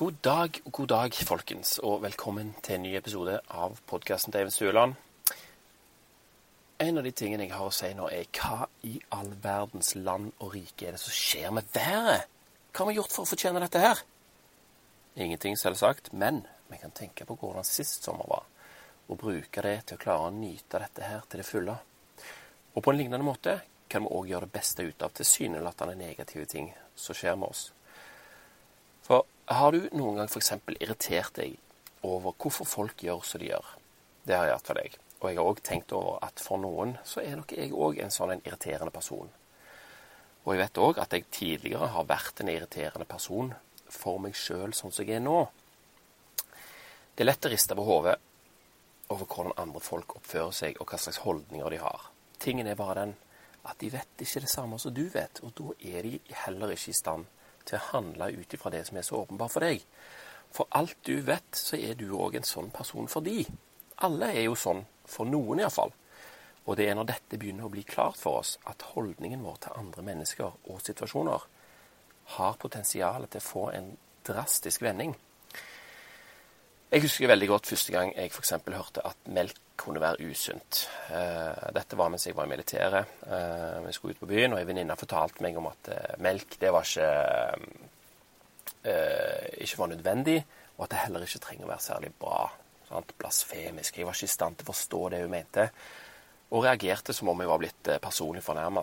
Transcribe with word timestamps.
God 0.00 0.14
dag, 0.24 0.62
god 0.64 0.88
dag, 0.88 1.14
folkens, 1.28 1.74
og 1.84 1.98
velkommen 2.00 2.54
til 2.64 2.78
en 2.78 2.86
ny 2.86 2.94
episode 2.96 3.34
av 3.52 3.74
podkasten 3.90 4.32
til 4.32 4.40
Even 4.40 4.52
Stueland. 4.54 4.94
En 6.80 6.96
av 6.96 7.04
de 7.04 7.10
tingene 7.12 7.44
jeg 7.44 7.52
har 7.52 7.66
å 7.68 7.74
si 7.76 7.90
nå, 7.98 8.06
er 8.08 8.30
hva 8.32 8.70
i 8.88 8.94
all 9.12 9.28
verdens 9.44 9.90
land 9.98 10.30
og 10.38 10.54
rike 10.54 10.86
er 10.88 10.96
det 10.96 11.02
som 11.02 11.12
skjer 11.12 11.52
med 11.52 11.68
været? 11.74 12.24
Hva 12.72 12.80
har 12.80 12.88
vi 12.88 12.94
gjort 12.96 13.12
for 13.12 13.26
å 13.26 13.28
fortjene 13.28 13.60
dette 13.60 13.82
her? 13.82 14.00
Ingenting, 15.20 15.58
selvsagt, 15.60 16.08
men 16.16 16.46
vi 16.72 16.80
kan 16.80 16.96
tenke 16.96 17.26
på 17.28 17.36
hvordan 17.42 17.68
sist 17.68 18.08
sommer 18.08 18.30
var, 18.30 18.46
og 19.04 19.20
bruke 19.20 19.66
det 19.66 19.74
til 19.90 20.00
å 20.00 20.02
klare 20.06 20.30
å 20.30 20.38
nyte 20.38 20.80
dette 20.80 21.10
her 21.10 21.28
til 21.28 21.42
det 21.42 21.48
fulle. 21.50 21.74
Og 22.72 22.80
på 22.80 22.94
en 22.94 23.02
lignende 23.02 23.28
måte 23.28 23.58
kan 23.92 24.08
vi 24.08 24.16
òg 24.16 24.32
gjøre 24.32 24.48
det 24.48 24.56
beste 24.56 24.88
ut 24.88 25.04
av 25.04 25.12
tilsynelatende 25.20 26.00
negative 26.00 26.48
ting 26.48 26.72
som 26.96 27.20
skjer 27.20 27.36
med 27.36 27.52
oss. 27.52 27.66
Har 29.50 29.72
du 29.72 29.88
noen 29.98 30.20
gang 30.20 30.28
f.eks. 30.30 30.52
irritert 30.78 31.34
deg 31.34 31.56
over 32.06 32.36
hvorfor 32.38 32.68
folk 32.70 33.02
gjør 33.02 33.24
som 33.26 33.40
de 33.42 33.48
gjør? 33.48 33.70
Det 34.22 34.36
har 34.36 34.46
jeg 34.46 34.54
hatt 34.54 34.68
for 34.68 34.78
deg. 34.78 34.92
Og 35.18 35.24
jeg 35.26 35.38
har 35.40 35.48
òg 35.50 35.62
tenkt 35.66 35.94
over 35.96 36.20
at 36.22 36.38
for 36.38 36.62
noen 36.62 36.92
så 37.02 37.18
er 37.24 37.34
nok 37.40 37.56
jeg 37.56 37.72
òg 37.74 37.98
en 37.98 38.14
sånn 38.14 38.36
en 38.36 38.44
irriterende 38.46 38.94
person. 38.94 39.26
Og 40.44 40.52
jeg 40.54 40.60
vet 40.62 40.80
òg 40.86 41.00
at 41.02 41.16
jeg 41.16 41.26
tidligere 41.34 41.88
har 41.96 42.06
vært 42.06 42.44
en 42.44 42.52
irriterende 42.52 43.08
person 43.10 43.50
for 43.90 44.22
meg 44.22 44.38
sjøl 44.38 44.70
sånn 44.70 44.94
som 44.94 45.02
jeg 45.02 45.18
er 45.18 45.26
nå. 45.26 45.42
Det 47.18 47.26
er 47.26 47.32
lett 47.32 47.50
å 47.50 47.50
riste 47.50 47.74
på 47.74 47.88
hodet 47.90 48.16
over 49.10 49.26
hvordan 49.26 49.58
andre 49.58 49.82
folk 49.82 50.14
oppfører 50.20 50.54
seg, 50.54 50.78
og 50.78 50.86
hva 50.86 51.02
slags 51.02 51.24
holdninger 51.26 51.74
de 51.74 51.82
har. 51.82 52.06
Tingen 52.38 52.70
er 52.70 52.78
bare 52.78 53.00
den 53.02 53.18
at 53.66 53.82
de 53.82 53.90
vet 53.98 54.22
ikke 54.22 54.46
det 54.46 54.54
samme 54.54 54.78
som 54.78 54.94
du 54.94 55.08
vet, 55.10 55.42
og 55.42 55.50
da 55.58 55.74
er 55.90 56.06
de 56.06 56.22
heller 56.46 56.78
ikke 56.78 56.94
i 56.94 56.98
stand 57.02 57.26
til 57.68 57.78
å 57.78 57.86
handle 57.92 58.30
ut 58.34 58.54
ifra 58.56 58.72
det 58.74 58.84
som 58.88 58.98
er 58.98 59.06
så 59.06 59.22
åpenbart 59.22 59.54
for 59.54 59.66
deg. 59.66 59.84
For 60.50 60.70
alt 60.74 60.96
du 61.06 61.20
vet, 61.26 61.54
så 61.54 61.78
er 61.78 61.94
du 61.98 62.10
òg 62.16 62.36
en 62.38 62.46
sånn 62.46 62.70
person 62.74 63.08
for 63.10 63.26
de. 63.26 63.44
Alle 64.06 64.32
er 64.34 64.48
jo 64.48 64.56
sånn, 64.58 64.82
for 65.06 65.28
noen 65.28 65.62
iallfall. 65.62 65.92
Og 66.66 66.76
det 66.78 66.88
er 66.90 66.98
når 66.98 67.08
dette 67.08 67.38
begynner 67.40 67.66
å 67.66 67.72
bli 67.72 67.82
klart 67.86 68.18
for 68.20 68.42
oss, 68.42 68.56
at 68.70 68.84
holdningen 68.94 69.42
vår 69.44 69.62
til 69.64 69.78
andre 69.80 70.04
mennesker 70.06 70.70
og 70.70 70.82
situasjoner 70.84 71.46
har 72.36 72.60
potensial 72.62 73.26
til 73.26 73.42
å 73.42 73.48
få 73.48 73.64
en 73.74 73.90
drastisk 74.26 74.84
vending. 74.84 75.14
Jeg 76.90 77.04
husker 77.04 77.30
veldig 77.30 77.46
godt 77.46 77.68
første 77.70 77.92
gang 77.94 78.08
jeg 78.16 78.32
f.eks. 78.34 78.50
hørte 78.66 79.02
at 79.06 79.28
melk 79.30 79.58
kunne 79.78 80.00
være 80.02 80.26
usunt. 80.26 80.80
Eh, 81.14 81.68
dette 81.76 81.94
var 81.96 82.10
mens 82.10 82.26
jeg 82.26 82.34
var 82.34 82.48
i 82.48 82.50
militæret. 82.50 83.12
Eh, 83.30 83.76
vi 83.84 83.92
skulle 83.94 84.16
ut 84.16 84.22
på 84.24 84.26
byen, 84.26 84.56
og 84.56 84.58
ei 84.58 84.66
venninne 84.66 84.96
fortalte 84.98 85.44
meg 85.46 85.54
om 85.60 85.68
at 85.70 85.90
eh, 85.94 86.16
melk 86.18 86.58
det 86.58 86.72
var 86.74 86.90
ikke, 86.90 87.12
ikke 89.62 89.78
var 89.78 89.92
nødvendig, 89.92 90.36
og 90.78 90.84
at 90.88 90.90
det 90.90 91.02
heller 91.04 91.28
ikke 91.28 91.42
trenger 91.46 91.68
å 91.68 91.70
være 91.70 91.86
særlig 91.86 92.10
bra. 92.18 92.42
Sant? 92.88 93.14
Blasfemisk. 93.22 93.96
Jeg 94.00 94.10
var 94.10 94.18
ikke 94.18 94.26
i 94.26 94.34
stand 94.34 94.58
til 94.58 94.66
å 94.66 94.72
forstå 94.72 95.02
det 95.14 95.22
hun 95.22 95.34
mente. 95.36 95.70
Og 96.50 96.64
reagerte 96.64 97.14
som 97.14 97.28
om 97.30 97.40
jeg 97.40 97.48
var 97.50 97.60
blitt 97.62 97.90
personlig 98.02 98.42
fornærma. 98.42 98.82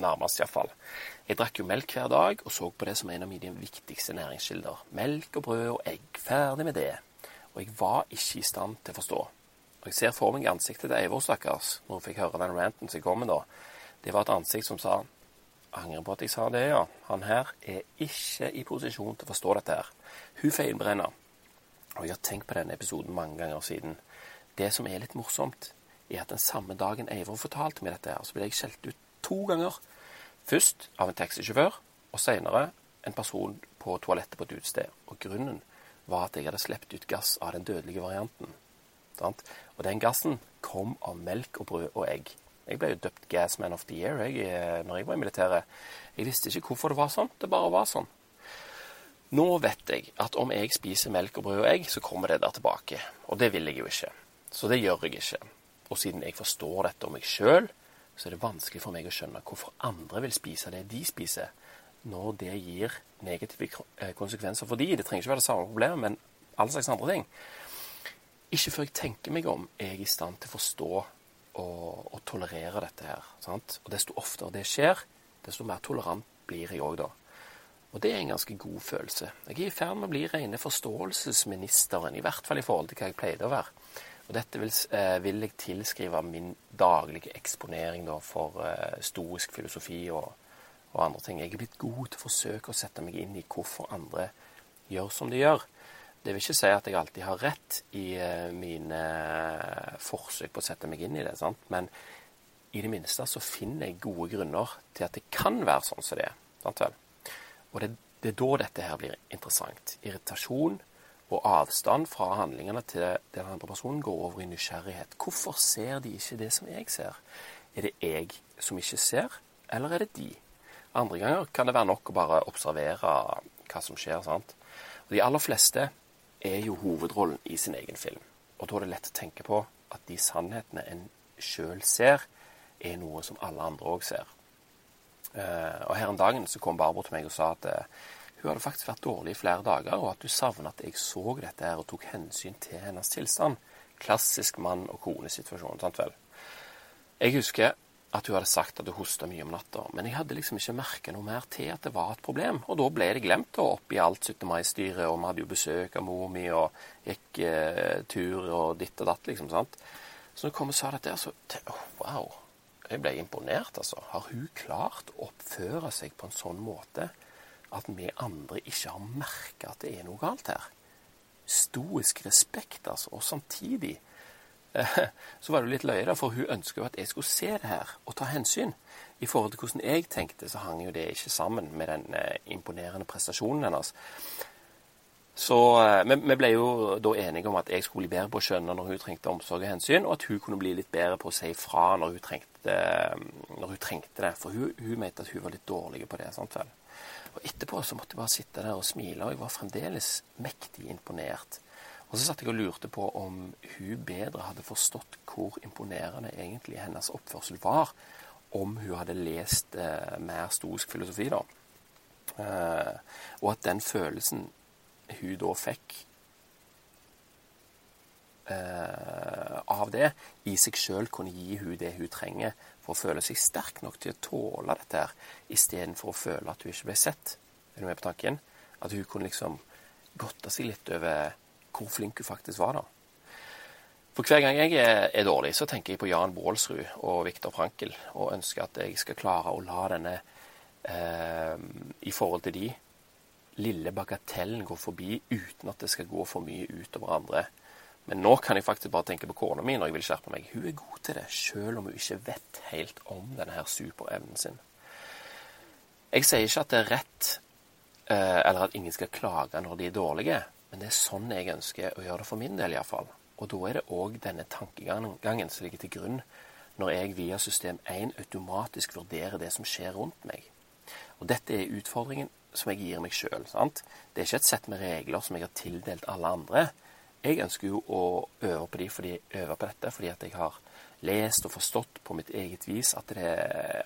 nærmest, 0.00 0.40
iallfall. 0.40 0.70
Jeg 1.28 1.36
drakk 1.36 1.58
jo 1.58 1.66
melk 1.68 1.92
hver 1.92 2.08
dag 2.08 2.40
og 2.44 2.52
så 2.52 2.70
på 2.70 2.84
det 2.88 2.96
som 2.96 3.10
en 3.10 3.22
av 3.22 3.28
mine 3.28 3.52
viktigste 3.52 4.14
næringskilder. 4.16 4.84
Melk 4.96 5.36
og 5.36 5.42
brød 5.42 5.68
og 5.74 5.82
egg. 5.84 6.00
Ferdig 6.16 6.64
med 6.64 6.74
det. 6.74 6.94
Og 7.54 7.60
jeg 7.60 7.74
var 7.80 8.06
ikke 8.10 8.38
i 8.38 8.42
stand 8.42 8.76
til 8.84 8.94
å 8.94 9.00
forstå. 9.00 9.20
Og 9.80 9.86
jeg 9.86 9.94
ser 9.94 10.16
for 10.16 10.32
meg 10.32 10.48
ansiktet 10.48 10.88
til 10.88 10.96
Eivor, 10.96 11.20
stakkars, 11.20 11.82
når 11.86 11.98
hun 11.98 12.04
fikk 12.04 12.18
høre 12.22 12.40
den 12.42 12.56
ranten 12.56 12.88
som 12.88 13.02
kom 13.02 13.22
med 13.22 13.28
da. 13.28 13.42
Det 14.04 14.14
var 14.14 14.24
et 14.24 14.34
ansikt 14.38 14.66
som 14.66 14.80
sa 14.80 15.02
Angrer 15.76 16.00
på 16.00 16.14
at 16.14 16.22
jeg 16.24 16.32
sa 16.32 16.46
det, 16.48 16.62
ja. 16.70 16.84
Han 17.10 17.22
her 17.28 17.50
er 17.60 17.82
ikke 18.00 18.48
i 18.56 18.62
posisjon 18.64 19.18
til 19.18 19.26
å 19.26 19.32
forstå 19.34 19.56
dette 19.58 19.74
her. 19.76 19.90
Hun 20.40 20.54
feilbrenner. 20.54 21.12
Og 21.98 22.06
jeg 22.06 22.14
har 22.14 22.22
tenkt 22.24 22.48
på 22.48 22.56
denne 22.56 22.72
episoden 22.78 23.14
mange 23.14 23.36
ganger 23.36 23.60
siden. 23.60 23.98
Det 24.56 24.70
som 24.72 24.88
er 24.88 25.02
litt 25.02 25.16
morsomt, 25.18 25.72
er 26.10 26.22
at 26.22 26.32
den 26.32 26.40
samme 26.40 26.74
dagen 26.78 27.08
Eivor 27.12 27.36
fortalte 27.36 27.84
meg 27.84 27.96
dette 27.96 28.14
her, 28.14 28.24
så 28.24 28.36
ble 28.36 28.48
jeg 28.48 28.56
skjelt 28.58 28.90
ut 28.90 29.06
to 29.22 29.44
ganger 29.50 29.80
Først 30.48 30.86
av 30.96 31.10
en 31.10 31.16
taxisjåfør, 31.16 31.74
og 32.16 32.20
senere 32.22 32.70
en 33.04 33.12
person 33.12 33.58
på 33.82 33.98
toalettet 34.00 34.38
på 34.40 34.46
et 34.46 34.54
utested. 34.56 34.94
Og 35.12 35.18
grunnen 35.20 35.58
var 36.08 36.24
at 36.24 36.38
jeg 36.38 36.46
hadde 36.48 36.60
sluppet 36.62 36.94
ut 36.96 37.04
gass 37.10 37.34
av 37.44 37.52
den 37.52 37.66
dødelige 37.68 38.00
varianten. 38.00 38.54
Og 39.20 39.82
den 39.84 40.00
gassen 40.00 40.38
kom 40.64 40.96
av 41.04 41.18
melk 41.20 41.60
og 41.60 41.68
brød 41.68 41.88
og 41.90 42.06
egg. 42.08 42.32
Jeg 42.68 42.80
ble 42.80 42.94
jo 42.94 43.00
døpt 43.08 43.28
Gasman 43.28 43.76
of 43.76 43.84
the 43.88 43.98
Year 43.98 44.22
jeg, 44.24 44.40
eh, 44.46 44.80
når 44.86 44.96
jeg 44.96 45.06
var 45.06 45.18
i 45.18 45.20
militæret. 45.20 45.68
Jeg 46.16 46.28
visste 46.28 46.48
ikke 46.48 46.72
hvorfor 46.72 46.92
det 46.92 47.00
var 47.00 47.12
sånn. 47.12 47.30
Det 47.40 47.50
bare 47.50 47.70
var 47.72 47.84
sånn. 47.88 48.08
Nå 49.36 49.46
vet 49.60 49.84
jeg 49.92 50.12
at 50.16 50.36
om 50.40 50.52
jeg 50.52 50.72
spiser 50.72 51.12
melk 51.12 51.40
og 51.40 51.44
brød 51.44 51.60
og 51.60 51.68
egg, 51.68 51.88
så 51.92 52.00
kommer 52.00 52.32
det 52.32 52.40
der 52.40 52.56
tilbake. 52.56 53.00
Og 53.28 53.40
det 53.40 53.52
vil 53.52 53.68
jeg 53.68 53.82
jo 53.82 53.88
ikke. 53.88 54.12
Så 54.48 54.68
det 54.68 54.80
gjør 54.80 55.04
jeg 55.04 55.20
ikke. 55.20 55.57
Og 55.88 55.98
siden 55.98 56.24
jeg 56.24 56.36
forstår 56.36 56.90
dette 56.90 57.08
om 57.08 57.14
meg 57.16 57.26
sjøl, 57.26 57.68
så 58.18 58.28
er 58.28 58.34
det 58.34 58.42
vanskelig 58.42 58.82
for 58.82 58.94
meg 58.94 59.06
å 59.06 59.14
skjønne 59.14 59.42
hvorfor 59.46 59.76
andre 59.86 60.24
vil 60.24 60.34
spise 60.34 60.72
det 60.74 60.84
de 60.90 61.04
spiser, 61.06 61.52
når 62.08 62.32
det 62.40 62.56
gir 62.62 62.94
negative 63.26 63.68
eh, 63.98 64.14
konsekvenser 64.16 64.68
for 64.68 64.80
de. 64.80 64.90
Det 64.96 65.06
trenger 65.06 65.24
ikke 65.24 65.34
være 65.34 65.42
det 65.42 65.46
samme 65.46 65.68
problemet, 65.68 66.02
men 66.02 66.18
alle 66.58 66.74
slags 66.74 66.90
andre 66.92 67.12
ting. 67.12 67.28
Ikke 68.54 68.72
før 68.74 68.86
jeg 68.86 68.96
tenker 68.96 69.34
meg 69.34 69.46
om, 69.50 69.68
er 69.78 69.94
jeg 69.94 70.06
i 70.06 70.10
stand 70.10 70.40
til 70.40 70.50
å 70.50 70.56
forstå 70.56 70.90
og, 70.96 71.86
og 72.14 72.20
tolerere 72.26 72.82
dette 72.86 73.06
her. 73.06 73.30
Sant? 73.44 73.78
Og 73.84 73.92
desto 73.92 74.16
oftere 74.18 74.54
det 74.54 74.66
skjer, 74.68 75.02
desto 75.44 75.66
mer 75.68 75.82
tolerant 75.84 76.26
blir 76.48 76.70
jeg 76.72 76.82
òg 76.84 76.98
da. 77.02 77.08
Og 77.92 78.02
det 78.04 78.12
er 78.12 78.20
en 78.20 78.34
ganske 78.34 78.54
god 78.60 78.80
følelse. 78.84 79.30
Jeg 79.48 79.56
er 79.56 79.70
i 79.70 79.72
ferd 79.72 79.96
med 79.96 80.08
å 80.08 80.12
bli 80.12 80.26
rene 80.28 80.60
forståelsesministeren, 80.60 82.16
i 82.18 82.24
hvert 82.24 82.46
fall 82.46 82.60
i 82.60 82.64
forhold 82.64 82.90
til 82.90 83.00
hva 83.00 83.08
jeg 83.08 83.16
pleide 83.20 83.48
å 83.48 83.52
være. 83.52 83.72
Og 84.28 84.34
dette 84.36 84.60
vil, 84.60 84.72
eh, 84.92 85.22
vil 85.24 85.40
jeg 85.40 85.56
tilskrive 85.56 86.20
min 86.22 86.52
daglige 86.78 87.32
eksponering 87.34 88.04
da, 88.06 88.18
for 88.20 88.60
eh, 88.60 89.00
stoisk 89.00 89.54
filosofi 89.56 90.02
og, 90.12 90.26
og, 90.92 91.04
andre 91.04 91.20
ting. 91.24 91.40
Jeg 91.40 91.54
er 91.54 91.62
blitt 91.62 91.78
god 91.80 92.10
til 92.10 92.20
å 92.20 92.24
forsøke 92.26 92.70
å 92.70 92.76
sette 92.76 93.04
meg 93.04 93.16
inn 93.16 93.38
i 93.40 93.44
hvorfor 93.48 93.88
andre 93.96 94.28
gjør 94.92 95.08
som 95.12 95.32
de 95.32 95.40
gjør. 95.40 95.64
Det 96.20 96.34
vil 96.34 96.42
ikke 96.42 96.58
si 96.58 96.68
at 96.68 96.90
jeg 96.90 96.98
alltid 96.98 97.24
har 97.24 97.40
rett 97.40 97.80
i 97.96 98.04
eh, 98.20 98.50
mine 98.52 99.00
forsøk 100.04 100.52
på 100.52 100.60
å 100.60 100.66
sette 100.66 100.90
meg 100.90 101.06
inn 101.06 101.16
i 101.16 101.24
det, 101.24 101.36
sant? 101.40 101.64
men 101.72 101.88
i 102.76 102.82
det 102.84 102.90
minste 102.92 103.24
så 103.24 103.40
finner 103.40 103.88
jeg 103.88 104.00
gode 104.04 104.28
grunner 104.34 104.74
til 104.92 105.06
at 105.06 105.16
det 105.16 105.24
kan 105.32 105.62
være 105.64 105.86
sånn 105.88 106.04
som 106.04 106.20
det 106.20 106.26
er. 106.28 106.36
Sant 106.60 106.82
vel? 106.84 106.98
Og 107.72 107.80
det, 107.80 107.94
det 108.20 108.34
er 108.34 108.38
da 108.42 108.50
dette 108.60 108.84
her 108.90 109.00
blir 109.00 109.16
interessant. 109.32 109.96
Irritasjon 110.04 110.76
og 111.28 111.44
avstand 111.44 112.06
fra 112.08 112.34
handlingene 112.38 112.82
til 112.88 113.04
den 113.34 113.46
andre 113.46 113.68
personen 113.68 114.00
går 114.02 114.24
over 114.28 114.40
i 114.40 114.48
nysgjerrighet. 114.48 115.16
Hvorfor 115.20 115.52
ser 115.60 115.98
de 116.00 116.14
ikke 116.16 116.38
det 116.40 116.52
som 116.56 116.68
jeg 116.68 116.88
ser? 116.88 117.18
Er 117.76 117.88
det 117.88 117.92
jeg 118.02 118.30
som 118.58 118.78
ikke 118.80 118.96
ser, 118.96 119.40
eller 119.72 119.92
er 119.92 120.04
det 120.04 120.16
de? 120.16 120.30
Andre 120.94 121.18
ganger 121.18 121.50
kan 121.52 121.68
det 121.68 121.74
være 121.76 121.90
nok 121.90 122.10
å 122.10 122.16
bare 122.16 122.40
observere 122.48 123.12
hva 123.68 123.82
som 123.84 123.96
skjer. 123.96 124.22
sant? 124.24 124.54
Og 125.08 125.14
De 125.14 125.22
aller 125.22 125.38
fleste 125.38 125.90
er 126.40 126.58
jo 126.64 126.78
hovedrollen 126.80 127.38
i 127.44 127.56
sin 127.56 127.74
egen 127.74 127.96
film. 127.96 128.20
Og 128.58 128.68
da 128.68 128.76
er 128.76 128.86
det 128.86 128.92
lett 128.94 129.10
å 129.12 129.18
tenke 129.20 129.44
på 129.44 129.60
at 129.92 130.00
de 130.08 130.16
sannhetene 130.16 130.84
en 130.88 131.04
sjøl 131.38 131.82
ser, 131.82 132.24
er 132.80 132.96
noe 132.96 133.22
som 133.26 133.38
alle 133.42 133.62
andre 133.62 133.86
òg 133.86 134.04
ser. 134.06 134.26
Uh, 135.34 135.84
og 135.90 135.96
Her 135.98 136.08
en 136.08 136.18
dagen 136.18 136.46
så 136.46 136.60
kom 136.62 136.78
Barbro 136.78 137.02
til 137.02 137.18
meg 137.18 137.26
og 137.28 137.34
sa 137.34 137.52
at 137.52 137.66
uh, 137.68 138.06
hun 138.40 138.52
hadde 138.52 138.62
faktisk 138.62 138.88
vært 138.90 139.02
dårlig 139.02 139.34
i 139.34 139.38
flere 139.38 139.64
dager, 139.66 139.98
og 139.98 140.12
at 140.12 140.22
hun 140.22 140.30
savna 140.32 140.70
at 140.70 140.84
jeg 140.84 140.94
så 141.00 141.34
dette 141.40 141.66
her 141.66 141.80
og 141.80 141.88
tok 141.90 142.06
hensyn 142.12 142.56
til 142.62 142.78
hennes 142.84 143.10
tilstand. 143.10 143.58
Klassisk 143.98 144.60
mann 144.62 144.86
og 144.92 145.00
kone-situasjon, 145.02 145.80
sant 145.82 145.98
vel. 145.98 146.14
Jeg 147.18 147.34
husker 147.34 147.74
at 148.14 148.28
hun 148.30 148.38
hadde 148.38 148.48
sagt 148.48 148.80
at 148.80 148.88
hun 148.88 148.96
hosta 148.96 149.26
mye 149.28 149.42
om 149.44 149.50
natta, 149.52 149.82
men 149.92 150.06
jeg 150.06 150.16
hadde 150.16 150.36
liksom 150.38 150.60
ikke 150.60 150.76
merka 150.78 151.12
noe 151.12 151.26
mer 151.26 151.48
til 151.50 151.72
at 151.74 151.84
det 151.84 151.92
var 151.96 152.14
et 152.14 152.24
problem. 152.24 152.62
Og 152.70 152.78
da 152.80 152.88
ble 152.94 153.10
det 153.18 153.24
glemt, 153.26 153.58
og 153.58 153.74
oppi 153.74 153.98
alt 154.00 154.30
17. 154.30 154.46
mai-styret, 154.48 155.04
og 155.08 155.18
vi 155.18 155.28
hadde 155.28 155.44
jo 155.44 155.50
besøk 155.50 155.98
av 155.98 156.06
mor 156.06 156.30
mi, 156.32 156.46
og 156.54 156.78
gikk 157.08 157.42
eh, 157.44 158.04
tur 158.08 158.46
og 158.46 158.78
ditt 158.80 159.02
og 159.02 159.10
datt, 159.10 159.28
liksom, 159.28 159.50
sant. 159.52 159.80
Så 160.32 160.46
når 160.46 160.54
hun 160.54 160.58
kom 160.60 160.72
og 160.72 160.78
sa 160.78 160.92
dette, 160.94 161.16
så 161.18 161.34
oh, 161.74 161.86
Wow. 161.98 162.36
Jeg 162.88 163.02
ble 163.04 163.18
imponert, 163.20 163.76
altså. 163.76 163.98
Har 164.14 164.30
hun 164.30 164.46
klart 164.56 165.10
å 165.16 165.26
oppføre 165.26 165.90
seg 165.92 166.14
på 166.16 166.30
en 166.30 166.38
sånn 166.38 166.62
måte 166.62 167.10
at 167.74 167.88
vi 167.88 168.10
andre 168.16 168.60
ikke 168.64 168.90
har 168.90 169.08
merka 169.22 169.72
at 169.72 169.82
det 169.84 169.94
er 169.98 170.06
noe 170.06 170.20
galt 170.20 170.48
her. 170.48 170.68
Stoisk 171.48 172.26
respekt, 172.26 172.88
altså. 172.88 173.10
Og 173.12 173.22
samtidig 173.22 173.96
eh, 174.74 174.98
så 175.40 175.52
var 175.52 175.60
det 175.60 175.68
jo 175.68 175.74
litt 175.76 175.88
løye, 175.88 176.04
da, 176.08 176.16
for 176.18 176.36
hun 176.36 176.50
ønska 176.58 176.80
jo 176.80 176.88
at 176.88 176.98
jeg 176.98 177.08
skulle 177.08 177.28
se 177.28 177.52
det 177.54 177.70
her 177.70 177.96
og 178.04 178.16
ta 178.16 178.28
hensyn. 178.32 178.74
I 179.20 179.26
forhold 179.26 179.52
til 179.52 179.64
hvordan 179.64 179.84
jeg 179.84 180.08
tenkte, 180.08 180.48
så 180.48 180.62
hang 180.62 180.84
jo 180.84 180.94
det 180.94 181.08
ikke 181.10 181.30
sammen 181.30 181.72
med 181.72 181.86
den 181.86 182.14
eh, 182.14 182.38
imponerende 182.46 183.08
prestasjonen 183.08 183.64
hennes. 183.64 183.94
Så 185.38 185.58
eh, 185.82 186.04
vi, 186.08 186.14
vi, 186.14 186.36
ble 186.36 186.48
jo 186.50 186.68
da 186.98 187.12
enige 187.14 187.48
om 187.48 187.56
at 187.60 187.68
jeg 187.70 187.84
skulle 187.86 188.08
bli 188.08 188.16
bedre 188.16 188.30
på 188.32 188.40
å 188.40 188.46
skjønne 188.48 188.74
når 188.74 188.88
hun 188.90 189.02
trengte 189.02 189.30
omsorg 189.30 189.62
og 189.62 189.70
hensyn, 189.70 190.06
og 190.06 190.16
at 190.16 190.24
hun 190.26 190.40
kunne 190.42 190.58
bli 190.58 190.72
litt 190.74 190.90
bedre 190.90 191.18
på 191.20 191.30
å 191.30 191.34
si 191.34 191.52
fra 191.54 191.92
når 192.00 192.16
hun 192.16 192.24
trengte, 192.24 192.74
når 193.54 193.74
hun 193.74 193.80
trengte 193.82 194.24
det. 194.24 194.32
For 194.40 194.54
hun, 194.54 194.72
hun 194.82 194.98
mente 194.98 195.22
at 195.22 195.30
hun 195.30 195.44
var 195.44 195.54
litt 195.54 195.68
dårlig 195.68 196.08
på 196.10 196.18
det. 196.18 196.32
sant 196.34 196.58
vel? 196.58 196.72
Og 197.38 197.44
etterpå 197.46 197.80
så 197.86 197.94
måtte 197.94 198.16
jeg 198.16 198.18
bare 198.18 198.34
sitte 198.34 198.62
der 198.66 198.74
og 198.74 198.86
smile, 198.86 199.22
og 199.22 199.30
jeg 199.30 199.38
var 199.38 199.52
fremdeles 199.54 200.08
mektig 200.42 200.88
imponert. 200.90 201.60
Og 202.08 202.16
så 202.16 202.24
satt 202.24 202.42
jeg 202.42 202.50
og 202.50 202.58
lurte 202.58 202.90
på 202.90 203.04
om 203.20 203.36
hun 203.76 204.04
bedre 204.08 204.48
hadde 204.48 204.64
forstått 204.66 205.20
hvor 205.28 205.54
imponerende 205.62 206.32
egentlig 206.34 206.80
hennes 206.82 207.12
oppførsel 207.14 207.60
var, 207.62 207.92
om 208.58 208.74
hun 208.80 208.96
hadde 208.96 209.14
lest 209.14 209.76
eh, 209.78 210.16
mer 210.18 210.50
stoisk 210.50 210.90
filosofi, 210.90 211.28
da. 211.30 211.42
Eh, 212.42 212.94
og 213.44 213.52
at 213.52 213.64
den 213.68 213.84
følelsen 213.84 214.48
hun 215.20 215.38
da 215.38 215.54
fikk 215.54 215.94
eh, 218.54 219.58
av 219.74 219.90
det, 219.94 220.12
i 220.48 220.56
seg 220.60 220.76
sjøl 220.78 221.10
kunne 221.12 221.32
gi 221.34 221.58
hun 221.60 221.76
det 221.80 221.94
hun 221.96 222.10
trenger 222.12 222.54
for 222.84 222.94
å 222.94 222.98
føle 222.98 223.24
seg 223.24 223.40
sterk 223.40 223.82
nok 223.84 223.98
til 224.00 224.14
å 224.14 224.20
tåle 224.24 224.76
dette 224.78 225.02
her, 225.02 225.16
istedenfor 225.52 226.12
å 226.12 226.16
føle 226.16 226.52
at 226.52 226.64
hun 226.64 226.72
ikke 226.72 226.90
ble 226.90 226.98
sett. 226.98 227.36
Er 227.74 227.82
du 227.82 227.88
med 227.88 227.98
på 228.00 228.08
tanken? 228.08 228.40
At 228.80 228.94
hun 228.94 229.04
kunne 229.08 229.28
liksom 229.28 229.58
godte 230.18 230.52
seg 230.52 230.70
litt 230.70 230.94
over 230.94 231.34
hvor 231.74 231.90
flink 231.92 232.22
hun 232.22 232.26
faktisk 232.26 232.62
var, 232.62 232.80
da. 232.80 232.86
For 234.18 234.26
hver 234.26 234.42
gang 234.42 234.56
jeg 234.58 234.74
er 234.82 235.26
dårlig, 235.26 235.52
så 235.54 235.66
tenker 235.70 235.94
jeg 235.94 236.00
på 236.02 236.08
Jan 236.10 236.32
Baalsrud 236.34 237.04
og 237.06 237.20
Viktor 237.28 237.52
Frankel, 237.54 237.92
og 238.18 238.32
ønsker 238.34 238.64
at 238.64 238.80
jeg 238.82 238.98
skal 238.98 239.18
klare 239.18 239.52
å 239.54 239.60
la 239.62 239.84
denne, 239.92 240.14
eh, 240.82 241.54
i 242.02 242.10
forhold 242.10 242.42
til 242.48 242.56
de, 242.56 242.72
lille 243.62 243.92
bagatellen 243.94 244.64
gå 244.66 244.74
forbi 244.78 245.20
uten 245.30 245.70
at 245.70 245.78
det 245.82 245.90
skal 245.90 246.10
gå 246.10 246.24
for 246.26 246.42
mye 246.42 246.66
utover 246.66 247.14
andre. 247.14 247.44
Men 248.08 248.22
nå 248.24 248.36
kan 248.40 248.56
jeg 248.56 248.64
faktisk 248.64 248.92
bare 248.92 249.10
tenke 249.10 249.28
på 249.28 249.36
kona 249.36 249.62
mi 249.62 249.76
når 249.76 249.90
jeg 249.90 249.96
vil 249.98 250.06
skjerpe 250.06 250.32
meg. 250.32 250.48
Hun 250.54 250.64
er 250.70 250.76
god 250.78 251.02
til 251.04 251.18
det, 251.18 251.26
selv 251.28 251.80
om 251.80 251.90
hun 251.90 251.98
ikke 251.98 252.20
vet 252.30 252.60
helt 252.70 253.02
om 253.12 253.34
denne 253.36 253.56
her 253.56 253.68
superevnen 253.68 254.40
sin. 254.40 254.56
Jeg 256.08 256.24
sier 256.24 256.46
ikke 256.46 256.64
at 256.64 256.70
det 256.72 256.78
er 256.78 256.90
rett, 256.94 257.30
eh, 258.08 258.40
eller 258.48 258.64
at 258.64 258.76
ingen 258.78 258.94
skal 258.96 259.12
klage 259.12 259.60
når 259.60 259.76
de 259.76 259.86
er 259.90 259.96
dårlige. 259.98 260.40
Men 260.70 260.80
det 260.80 260.88
er 260.88 260.96
sånn 260.96 261.28
jeg 261.32 261.52
ønsker 261.52 261.96
å 261.96 262.04
gjøre 262.04 262.24
det 262.24 262.28
for 262.30 262.40
min 262.40 262.56
del, 262.56 262.76
iallfall. 262.76 263.08
Og 263.38 263.52
da 263.52 263.60
er 263.68 263.78
det 263.78 263.88
òg 263.94 264.16
denne 264.24 264.48
tankegangen 264.50 265.52
som 265.52 265.66
ligger 265.66 265.84
til 265.84 265.92
grunn 265.98 266.22
når 266.78 266.92
jeg 266.94 267.14
via 267.18 267.38
system 267.42 267.78
1 267.90 268.16
automatisk 268.22 268.96
vurderer 268.96 269.38
det 269.38 269.50
som 269.52 269.66
skjer 269.66 269.96
rundt 269.98 270.24
meg. 270.28 270.44
Og 271.18 271.28
dette 271.28 271.54
er 271.54 271.72
utfordringen 271.76 272.30
som 272.54 272.70
jeg 272.72 272.80
gir 272.86 273.00
meg 273.02 273.12
sjøl. 273.12 273.44
Det 273.44 274.22
er 274.22 274.26
ikke 274.26 274.40
et 274.40 274.48
sett 274.48 274.68
med 274.70 274.80
regler 274.80 275.20
som 275.20 275.36
jeg 275.36 275.44
har 275.44 275.56
tildelt 275.58 276.06
alle 276.08 276.34
andre. 276.38 276.68
Jeg 277.22 277.40
ønsker 277.42 277.68
jo 277.68 277.80
å 277.86 278.02
øve 278.46 278.66
på, 278.66 278.78
de 278.78 278.88
fordi, 278.88 279.14
øve 279.40 279.56
på 279.56 279.66
dette 279.66 279.90
fordi 279.90 280.10
jeg 280.12 280.34
har 280.38 280.58
lest 281.08 281.46
og 281.46 281.54
forstått 281.54 282.00
på 282.04 282.14
mitt 282.18 282.30
eget 282.34 282.66
vis 282.68 282.94
at 282.98 283.10
det, 283.14 283.26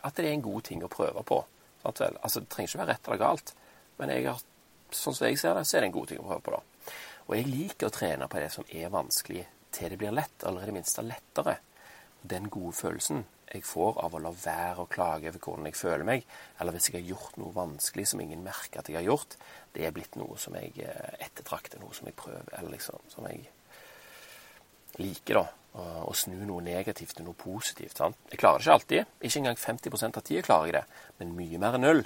at 0.05 0.17
det 0.17 0.29
er 0.29 0.37
en 0.37 0.45
god 0.45 0.63
ting 0.69 0.85
å 0.85 0.91
prøve 0.93 1.25
på. 1.25 1.41
Altså, 1.85 2.41
Det 2.41 2.49
trenger 2.49 2.71
ikke 2.71 2.83
være 2.83 2.93
rett 2.93 3.09
eller 3.09 3.23
galt, 3.23 3.55
men 3.99 4.13
har, 4.27 4.45
sånn 4.91 5.17
som 5.17 5.27
jeg 5.27 5.41
ser 5.41 5.57
det, 5.57 5.65
så 5.67 5.77
er 5.77 5.85
det 5.85 5.91
en 5.91 5.99
god 5.99 6.09
ting 6.13 6.21
å 6.21 6.29
prøve 6.29 6.45
på. 6.45 6.57
da. 6.57 6.95
Og 7.27 7.37
jeg 7.37 7.51
liker 7.51 7.89
å 7.89 7.95
trene 7.95 8.29
på 8.29 8.41
det 8.41 8.51
som 8.53 8.69
er 8.69 8.93
vanskelig, 8.93 9.45
til 9.73 9.89
det 9.89 9.99
blir 9.99 10.13
lett, 10.13 10.43
eller 10.45 10.63
i 10.63 10.69
det 10.69 10.75
minste 10.77 11.03
lettere. 11.03 11.57
Den 12.23 12.51
gode 12.53 12.77
følelsen 12.77 13.25
jeg 13.53 13.65
får 13.67 13.99
av 14.05 14.15
å 14.15 14.21
la 14.23 14.33
være 14.35 14.85
å 14.85 14.91
klage 14.91 15.31
over 15.31 15.43
hvordan 15.45 15.69
jeg 15.69 15.79
føler 15.79 16.07
meg, 16.09 16.27
eller 16.61 16.77
hvis 16.77 16.91
jeg 16.91 16.99
har 16.99 17.11
gjort 17.13 17.39
noe 17.41 17.55
vanskelig 17.57 18.07
som 18.11 18.23
ingen 18.25 18.45
merker 18.45 18.81
at 18.81 18.91
jeg 18.91 18.99
har 18.99 19.09
gjort, 19.09 19.37
det 19.75 19.87
er 19.87 19.95
blitt 19.95 20.17
noe 20.21 20.39
som 20.41 20.57
jeg 20.59 20.73
eh, 20.85 21.19
ettertrakter, 21.27 21.83
noe 21.83 21.97
som 21.97 22.09
jeg 22.09 22.17
prøver, 22.19 22.49
eller 22.59 22.77
liksom 22.77 23.05
som 23.13 23.29
jeg 23.31 23.45
liker, 25.01 25.41
da. 25.41 25.49
Å 25.73 26.13
snu 26.13 26.35
noe 26.45 26.61
negativt 26.61 27.15
til 27.17 27.25
noe 27.25 27.39
positivt. 27.39 27.97
sant? 27.97 28.19
Jeg 28.29 28.43
klarer 28.43 28.61
det 28.61 28.67
ikke 28.67 28.75
alltid. 28.75 29.13
Ikke 29.25 29.39
engang 29.41 29.57
50 29.57 30.03
av 30.05 30.19
tida 30.21 30.43
klarer 30.45 30.67
jeg 30.69 30.75
det, 30.77 30.83
men 31.17 31.33
mye 31.39 31.61
mer 31.63 31.79
enn 31.79 31.87
null. 31.87 32.03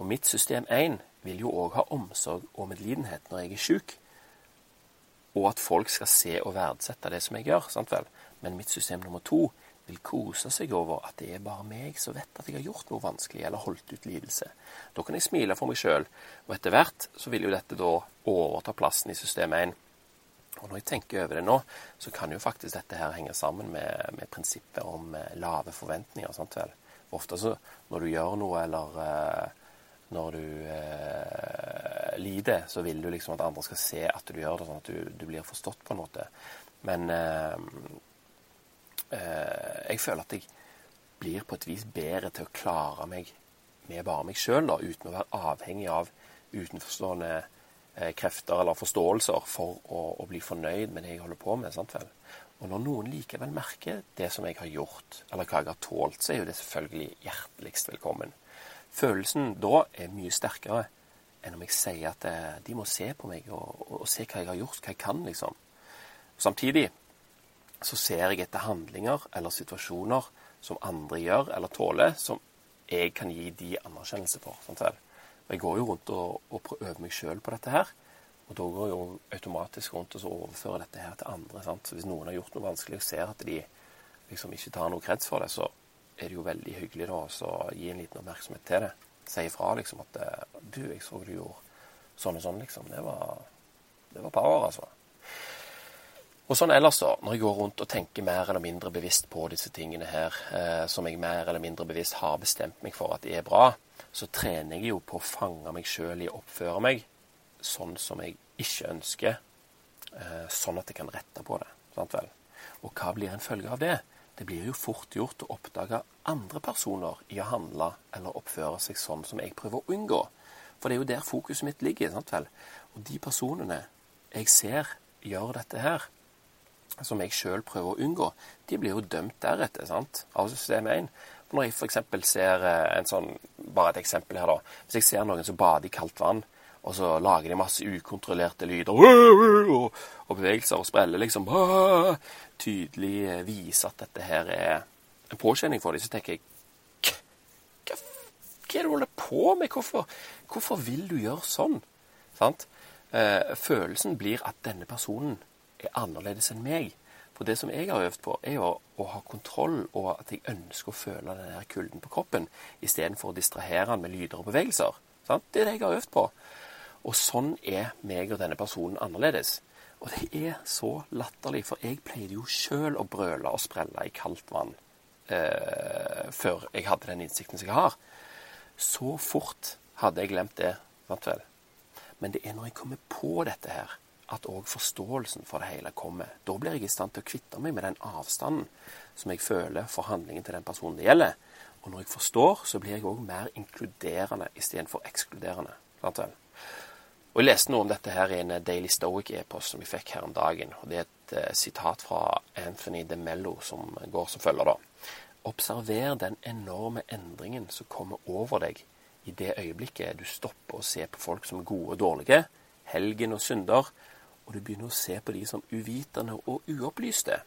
Og 0.00 0.08
mitt 0.08 0.24
system 0.24 0.64
1 0.72 0.96
vil 1.26 1.42
jo 1.44 1.52
òg 1.52 1.76
ha 1.76 1.84
omsorg 1.92 2.46
og 2.54 2.70
medlidenhet 2.70 3.28
når 3.28 3.42
jeg 3.42 3.52
er 3.52 3.62
sjuk 3.66 3.96
og 5.34 5.48
at 5.50 5.60
folk 5.62 5.90
skal 5.90 6.10
se 6.10 6.38
og 6.42 6.54
verdsette 6.54 7.10
det 7.10 7.20
som 7.22 7.36
jeg 7.38 7.48
gjør. 7.50 7.68
sant 7.68 7.90
vel? 7.92 8.06
Men 8.40 8.56
mitt 8.56 8.70
system 8.70 9.02
nummer 9.02 9.22
to 9.24 9.50
vil 9.86 10.00
kose 10.04 10.50
seg 10.52 10.72
over 10.76 11.04
at 11.04 11.18
det 11.20 11.34
er 11.34 11.44
bare 11.44 11.66
meg 11.68 11.98
som 12.00 12.16
vet 12.16 12.40
at 12.40 12.48
jeg 12.48 12.56
har 12.56 12.66
gjort 12.66 12.90
noe 12.90 13.04
vanskelig 13.04 13.44
eller 13.44 13.64
holdt 13.66 13.92
ut 13.92 14.06
lidelse. 14.08 14.50
Da 14.96 15.04
kan 15.04 15.16
jeg 15.18 15.26
smile 15.26 15.56
for 15.58 15.70
meg 15.70 15.80
sjøl, 15.80 16.06
og 16.46 16.54
etter 16.56 16.72
hvert 16.72 17.08
så 17.16 17.32
vil 17.32 17.46
jo 17.46 17.52
dette 17.52 17.76
da 17.78 17.90
overta 18.30 18.72
plassen 18.76 19.12
i 19.12 19.18
system 19.18 19.56
1. 19.56 19.74
Og 20.62 20.70
når 20.70 20.78
jeg 20.78 20.86
tenker 20.92 21.24
over 21.24 21.36
det 21.40 21.44
nå, 21.44 21.58
så 21.98 22.12
kan 22.14 22.32
jo 22.32 22.40
faktisk 22.40 22.78
dette 22.78 23.00
her 23.00 23.12
henge 23.16 23.34
sammen 23.36 23.72
med, 23.74 24.14
med 24.16 24.30
prinsippet 24.30 24.84
om 24.86 25.12
eh, 25.18 25.34
lave 25.42 25.74
forventninger. 25.74 26.32
sant 26.32 26.56
vel? 26.56 26.72
Ofte 27.14 27.38
så 27.38 27.52
når 27.90 28.00
du 28.00 28.12
gjør 28.12 28.38
noe 28.40 28.62
eller 28.64 28.96
uh, 28.98 29.64
når 30.14 30.38
du 30.38 30.46
uh, 30.66 32.14
lider, 32.18 32.64
så 32.70 32.82
vil 32.86 33.02
du 33.02 33.10
liksom 33.12 33.34
at 33.34 33.44
andre 33.44 33.62
skal 33.66 33.78
se 33.78 34.02
at 34.08 34.30
du 34.30 34.40
gjør 34.40 34.62
det, 34.62 34.68
sånn 34.68 34.80
at 34.82 34.90
du, 34.90 35.12
du 35.20 35.26
blir 35.28 35.46
forstått 35.46 35.84
på 35.86 35.94
en 35.94 36.00
måte. 36.00 36.26
Men 36.84 37.10
eh, 37.10 37.56
jeg 39.14 40.00
føler 40.02 40.24
at 40.24 40.32
jeg 40.36 40.44
blir 41.20 41.46
på 41.48 41.56
et 41.58 41.66
vis 41.68 41.84
bedre 41.88 42.30
til 42.34 42.48
å 42.48 42.54
klare 42.54 43.06
meg 43.08 43.30
med 43.88 44.04
bare 44.06 44.24
meg 44.28 44.38
sjøl, 44.40 44.70
uten 44.80 45.10
å 45.10 45.14
være 45.14 45.40
avhengig 45.52 45.90
av 45.92 46.10
utenforstående 46.54 47.30
eh, 47.34 48.12
krefter 48.16 48.62
eller 48.62 48.78
forståelser 48.78 49.46
for 49.48 49.80
å, 49.84 50.02
å, 50.22 50.26
bli 50.30 50.40
fornøyd 50.42 50.94
med 50.94 51.04
det 51.04 51.14
jeg 51.14 51.24
holder 51.24 51.40
på 51.40 51.56
med. 51.60 51.74
sant 51.74 51.94
vel? 51.96 52.08
Og 52.62 52.70
når 52.70 52.84
noen 52.84 53.10
likevel 53.12 53.52
merker 53.52 54.04
det 54.16 54.30
som 54.32 54.46
jeg 54.48 54.56
har 54.60 54.70
gjort, 54.70 55.24
eller 55.30 55.48
hva 55.48 55.60
jeg 55.60 55.72
har 55.72 55.80
tålt, 55.84 56.20
så 56.22 56.32
er 56.32 56.40
jo 56.40 56.48
det 56.48 56.56
selvfølgelig 56.56 57.08
hjerteligst 57.26 57.90
velkommen. 57.92 58.34
Følelsen 58.94 59.56
da 59.60 59.84
er 59.92 60.12
mye 60.14 60.32
sterkere 60.32 60.84
enn 61.44 61.56
om 61.58 61.64
jeg 61.66 61.76
sier 61.76 62.12
at 62.14 62.24
eh, 62.30 62.60
de 62.64 62.76
må 62.78 62.86
se 62.88 63.10
på 63.18 63.28
meg 63.28 63.50
og, 63.52 63.80
og, 63.84 63.96
og, 64.02 64.08
se 64.08 64.24
hva 64.24 64.40
jeg 64.40 64.52
har 64.52 64.60
gjort, 64.62 64.80
hva 64.80 64.94
jeg 64.94 65.02
kan, 65.02 65.24
liksom. 65.26 65.58
Samtidig 66.40 66.88
så 67.84 67.98
ser 68.00 68.24
jeg 68.30 68.44
etter 68.44 68.64
handlinger 68.64 69.26
eller 69.36 69.52
situasjoner 69.52 70.28
som 70.64 70.80
andre 70.82 71.20
gjør 71.20 71.50
eller 71.56 71.72
tåler, 71.72 72.14
som 72.16 72.40
jeg 72.88 73.12
kan 73.16 73.30
gi 73.32 73.50
de 73.50 73.74
anerkjennelse 73.84 74.40
for. 74.44 74.56
Sant 74.64 74.80
vel? 74.80 74.96
Jeg 75.48 75.60
går 75.60 75.78
jo 75.78 75.86
rundt 75.90 76.10
og, 76.14 76.40
og 76.50 76.74
øver 76.80 77.00
meg 77.04 77.12
sjøl 77.12 77.40
på 77.44 77.52
dette 77.52 77.72
her. 77.72 77.92
Og 78.48 78.56
da 78.56 78.66
går 78.76 78.88
jeg 78.88 78.92
jo 78.92 79.18
automatisk 79.32 79.94
rundt 79.94 80.16
og 80.16 80.20
så 80.20 80.32
overfører 80.32 80.84
dette 80.84 81.00
her 81.00 81.16
til 81.20 81.30
andre. 81.32 81.62
Sant? 81.64 81.88
Så 81.88 81.96
Hvis 81.96 82.08
noen 82.08 82.28
har 82.28 82.36
gjort 82.36 82.56
noe 82.56 82.66
vanskelig 82.68 83.00
og 83.00 83.06
ser 83.06 83.24
at 83.28 83.44
de 83.46 83.60
liksom 84.30 84.52
ikke 84.56 84.72
tar 84.72 84.92
noe 84.92 85.04
kreds 85.04 85.28
for 85.28 85.44
det, 85.44 85.50
så 85.52 85.68
er 86.18 86.28
det 86.28 86.36
jo 86.36 86.46
veldig 86.46 86.76
hyggelig 86.78 87.08
da 87.10 87.20
å 87.24 87.54
gi 87.74 87.90
en 87.90 88.00
liten 88.00 88.20
oppmerksomhet 88.20 88.64
til 88.68 88.84
det. 88.86 88.92
Si 89.28 89.44
ifra 89.48 89.72
liksom 89.78 90.02
at 90.04 90.20
eh, 90.20 90.60
Du, 90.60 90.82
jeg 90.90 91.00
så 91.02 91.20
du 91.24 91.32
gjorde 91.32 91.60
sånn 92.20 92.36
og 92.38 92.44
sånn, 92.44 92.60
liksom. 92.62 92.88
Det 92.88 93.00
var, 93.02 93.40
det 94.12 94.22
var 94.22 94.32
power, 94.34 94.66
altså. 94.68 94.86
Og 96.44 96.58
sånn 96.58 96.74
ellers, 96.74 96.98
da, 97.00 97.14
når 97.24 97.36
jeg 97.36 97.40
går 97.40 97.54
rundt 97.56 97.80
og 97.80 97.88
tenker 97.88 98.24
mer 98.26 98.50
eller 98.50 98.60
mindre 98.60 98.90
bevisst 98.92 99.30
på 99.32 99.46
disse 99.48 99.70
tingene 99.72 100.04
her, 100.10 100.34
eh, 100.52 100.84
som 100.92 101.06
jeg 101.08 101.16
mer 101.20 101.48
eller 101.48 101.62
mindre 101.62 101.86
bevisst 101.88 102.18
har 102.20 102.36
bestemt 102.42 102.82
meg 102.84 102.92
for 102.96 103.14
at 103.16 103.24
de 103.24 103.32
er 103.32 103.46
bra, 103.46 103.70
så 104.12 104.28
trener 104.28 104.76
jeg 104.76 104.90
jo 104.90 104.98
på 105.00 105.16
å 105.16 105.24
fange 105.24 105.72
meg 105.72 105.88
sjøl 105.88 106.20
i 106.20 106.28
å 106.28 106.36
oppføre 106.42 106.82
meg 106.84 107.04
sånn 107.64 107.96
som 107.96 108.20
jeg 108.20 108.36
ikke 108.60 108.90
ønsker, 108.92 109.38
eh, 110.12 110.48
sånn 110.52 110.78
at 110.78 110.92
jeg 110.92 110.98
kan 110.98 111.12
rette 111.14 111.44
på 111.46 111.58
det. 111.62 111.70
Sant 111.94 112.12
vel? 112.12 112.28
Og 112.84 112.92
hva 112.92 113.14
blir 113.16 113.32
en 113.32 113.40
følge 113.40 113.70
av 113.72 113.80
det? 113.80 113.96
Det 114.36 114.44
blir 114.44 114.66
jo 114.66 114.74
fort 114.76 115.14
gjort 115.14 115.46
å 115.46 115.52
oppdage 115.54 116.02
andre 116.28 116.60
personer 116.60 117.20
i 117.30 117.38
å 117.40 117.48
handle 117.48 117.92
eller 118.12 118.36
oppføre 118.36 118.80
seg 118.82 118.98
sånn 119.00 119.24
som 119.24 119.40
jeg 119.40 119.54
prøver 119.56 119.80
å 119.80 119.94
unngå. 119.96 120.20
For 120.80 120.90
det 120.90 120.96
er 120.96 121.00
jo 121.00 121.08
der 121.08 121.24
fokuset 121.24 121.64
mitt 121.64 121.82
ligger. 121.82 122.10
sant 122.10 122.32
vel? 122.32 122.48
Og 122.96 123.04
de 123.08 123.18
personene 123.18 123.86
jeg 124.34 124.48
ser 124.48 124.98
gjør 125.22 125.54
dette 125.54 125.78
her, 125.78 126.02
som 127.02 127.20
jeg 127.22 127.34
sjøl 127.34 127.64
prøver 127.66 127.94
å 127.94 128.06
unngå, 128.06 128.30
de 128.70 128.78
blir 128.78 128.94
jo 128.94 129.02
dømt 129.02 129.36
deretter, 129.42 129.86
sant? 129.88 130.24
av 130.38 130.50
system 130.52 130.86
1. 130.90 131.08
Når 131.54 131.66
jeg 131.66 131.74
f.eks. 131.74 131.98
ser 132.26 132.64
eh, 132.66 132.98
en 132.98 133.08
sånn 133.08 133.28
Bare 133.74 133.94
et 133.94 134.02
eksempel 134.02 134.38
her, 134.38 134.50
da. 134.50 134.74
Hvis 134.86 135.00
jeg 135.00 135.06
ser 135.08 135.24
noen 135.26 135.46
som 135.46 135.56
bader 135.58 135.88
i 135.88 135.92
kaldt 135.94 136.20
vann, 136.22 136.42
og 136.84 136.92
så 136.94 137.14
lager 137.22 137.48
de 137.50 137.56
masse 137.56 137.82
ukontrollerte 137.82 138.68
lyder 138.68 138.92
og, 138.92 139.94
bevegelser 140.28 140.78
og 140.78 140.86
spreller, 140.86 141.18
liksom. 141.22 141.48
Tydelig 142.60 143.14
eh, 143.24 143.44
viser 143.46 143.90
at 143.90 144.04
dette 144.04 144.26
her 144.26 144.50
er 144.52 144.74
en 145.32 145.40
påkjenning 145.40 145.82
for 145.82 145.96
dem. 145.96 146.04
Så 146.04 146.12
tenker 146.12 146.36
jeg 146.36 146.44
hva, 147.88 147.96
hva 147.96 148.68
er 148.68 148.76
det 148.76 148.84
du 148.84 148.92
holder 148.92 149.12
på 149.18 149.56
med? 149.58 149.72
Hvorfor, 149.72 150.06
hvorfor 150.52 150.80
vil 150.84 151.08
du 151.10 151.16
gjøre 151.18 151.48
sånn? 151.48 151.80
Sant? 152.38 152.68
Eh, 153.14 153.54
følelsen 153.58 154.18
blir 154.18 154.42
at 154.46 154.58
denne 154.66 154.86
personen 154.90 155.38
er 155.84 155.98
annerledes 156.00 156.50
enn 156.52 156.62
meg. 156.64 156.92
For 157.34 157.46
det 157.48 157.56
som 157.58 157.70
jeg 157.72 157.88
har 157.90 158.04
øvd 158.06 158.20
på, 158.22 158.36
er 158.46 158.60
å, 158.62 158.76
å 158.78 159.06
ha 159.10 159.20
kontroll 159.26 159.80
over 159.92 160.20
at 160.20 160.30
jeg 160.30 160.44
ønsker 160.50 160.92
å 160.92 160.96
føle 160.96 161.34
denne 161.34 161.64
kulden 161.70 162.02
på 162.02 162.12
kroppen, 162.16 162.46
istedenfor 162.84 163.32
å 163.32 163.36
distrahere 163.36 163.88
den 163.90 164.04
med 164.04 164.14
lyder 164.14 164.38
og 164.38 164.50
bevegelser. 164.52 165.00
Sant? 165.26 165.46
Det 165.50 165.62
er 165.62 165.70
det 165.70 165.76
jeg 165.78 165.86
har 165.86 165.98
øvd 165.98 166.12
på. 166.14 166.28
Og 167.04 167.16
sånn 167.18 167.54
er 167.66 167.92
meg 168.06 168.32
og 168.32 168.40
denne 168.40 168.58
personen 168.58 169.00
annerledes. 169.02 169.58
Og 170.04 170.12
det 170.12 170.28
er 170.36 170.60
så 170.68 170.92
latterlig, 171.16 171.64
for 171.66 171.82
jeg 171.82 172.02
pleide 172.06 172.36
jo 172.36 172.46
sjøl 172.46 172.98
å 173.00 173.06
brøle 173.08 173.50
og 173.50 173.62
sprelle 173.62 174.06
i 174.06 174.12
kaldt 174.14 174.52
vann 174.52 174.74
eh, 175.32 176.28
før 176.34 176.68
jeg 176.74 176.86
hadde 176.86 177.10
den 177.10 177.24
innsikten 177.24 177.60
som 177.60 177.70
jeg 177.70 177.78
har. 177.78 177.98
Så 178.76 179.16
fort 179.22 179.78
Hadde 179.94 180.24
jeg 180.24 180.32
glemt 180.32 180.56
det, 180.58 180.72
sant 181.06 181.26
vel? 181.28 181.42
Men 182.18 182.32
det 182.34 182.40
er 182.42 182.56
når 182.56 182.64
jeg 182.66 182.74
kommer 182.80 182.98
på 183.12 183.44
dette 183.46 183.70
her, 183.70 183.92
at 184.32 184.46
òg 184.48 184.68
forståelsen 184.68 185.44
for 185.48 185.60
det 185.60 185.72
hele 185.74 185.92
kommer. 185.96 186.30
Da 186.46 186.56
blir 186.58 186.78
jeg 186.78 186.86
i 186.88 186.92
stand 186.92 187.12
til 187.12 187.24
å 187.24 187.28
kvitte 187.28 187.60
meg 187.60 187.74
med 187.76 187.84
den 187.84 187.98
avstanden 188.00 188.68
som 189.16 189.32
jeg 189.32 189.42
føler 189.44 189.88
for 189.90 190.08
handlingen 190.08 190.44
til 190.44 190.56
den 190.56 190.66
personen 190.66 190.96
det 190.98 191.08
gjelder. 191.08 191.34
Og 191.84 191.90
når 191.92 192.04
jeg 192.04 192.14
forstår, 192.14 192.64
så 192.64 192.80
blir 192.80 192.96
jeg 192.96 193.04
òg 193.04 193.20
mer 193.20 193.50
inkluderende 193.54 194.48
istedenfor 194.56 195.04
ekskluderende. 195.04 195.76
Og 196.04 197.42
Jeg 197.42 197.48
leste 197.48 197.72
noe 197.72 197.82
om 197.84 197.90
dette 197.90 198.12
her 198.14 198.30
i 198.30 198.40
en 198.40 198.52
Daily 198.64 198.88
Stoic-e-post 198.88 199.74
som 199.74 199.80
vi 199.82 199.88
fikk 199.88 200.14
her 200.14 200.24
om 200.24 200.32
dagen. 200.32 200.72
og 200.80 200.88
Det 200.88 200.96
er 200.96 201.04
et 201.04 201.36
uh, 201.36 201.52
sitat 201.52 202.02
fra 202.02 202.40
Anthony 202.56 203.02
de 203.04 203.16
Mello 203.16 203.58
som 203.60 203.96
går 204.12 204.28
som 204.30 204.40
følger, 204.40 204.64
da. 204.64 204.76
Observer 205.44 206.14
den 206.14 206.36
enorme 206.42 207.02
endringen 207.08 207.66
som 207.70 207.90
kommer 207.90 208.22
over 208.26 208.62
deg 208.64 208.84
i 209.24 209.32
det 209.32 209.54
øyeblikket 209.58 210.18
du 210.18 210.24
stopper 210.24 210.80
å 210.80 210.84
se 210.84 211.06
på 211.06 211.20
folk 211.20 211.44
som 211.44 211.64
gode 211.64 211.96
og 211.96 211.98
dårlige, 212.00 212.44
helgen 212.92 213.36
og 213.36 213.42
synder, 213.42 213.90
og 214.44 214.54
du 214.54 214.60
begynner 214.60 214.90
å 214.90 214.94
se 214.94 215.16
på 215.20 215.34
de 215.34 215.44
som 215.48 215.64
uvitende 215.72 216.36
og 216.44 216.68
uopplyste. 216.68 217.40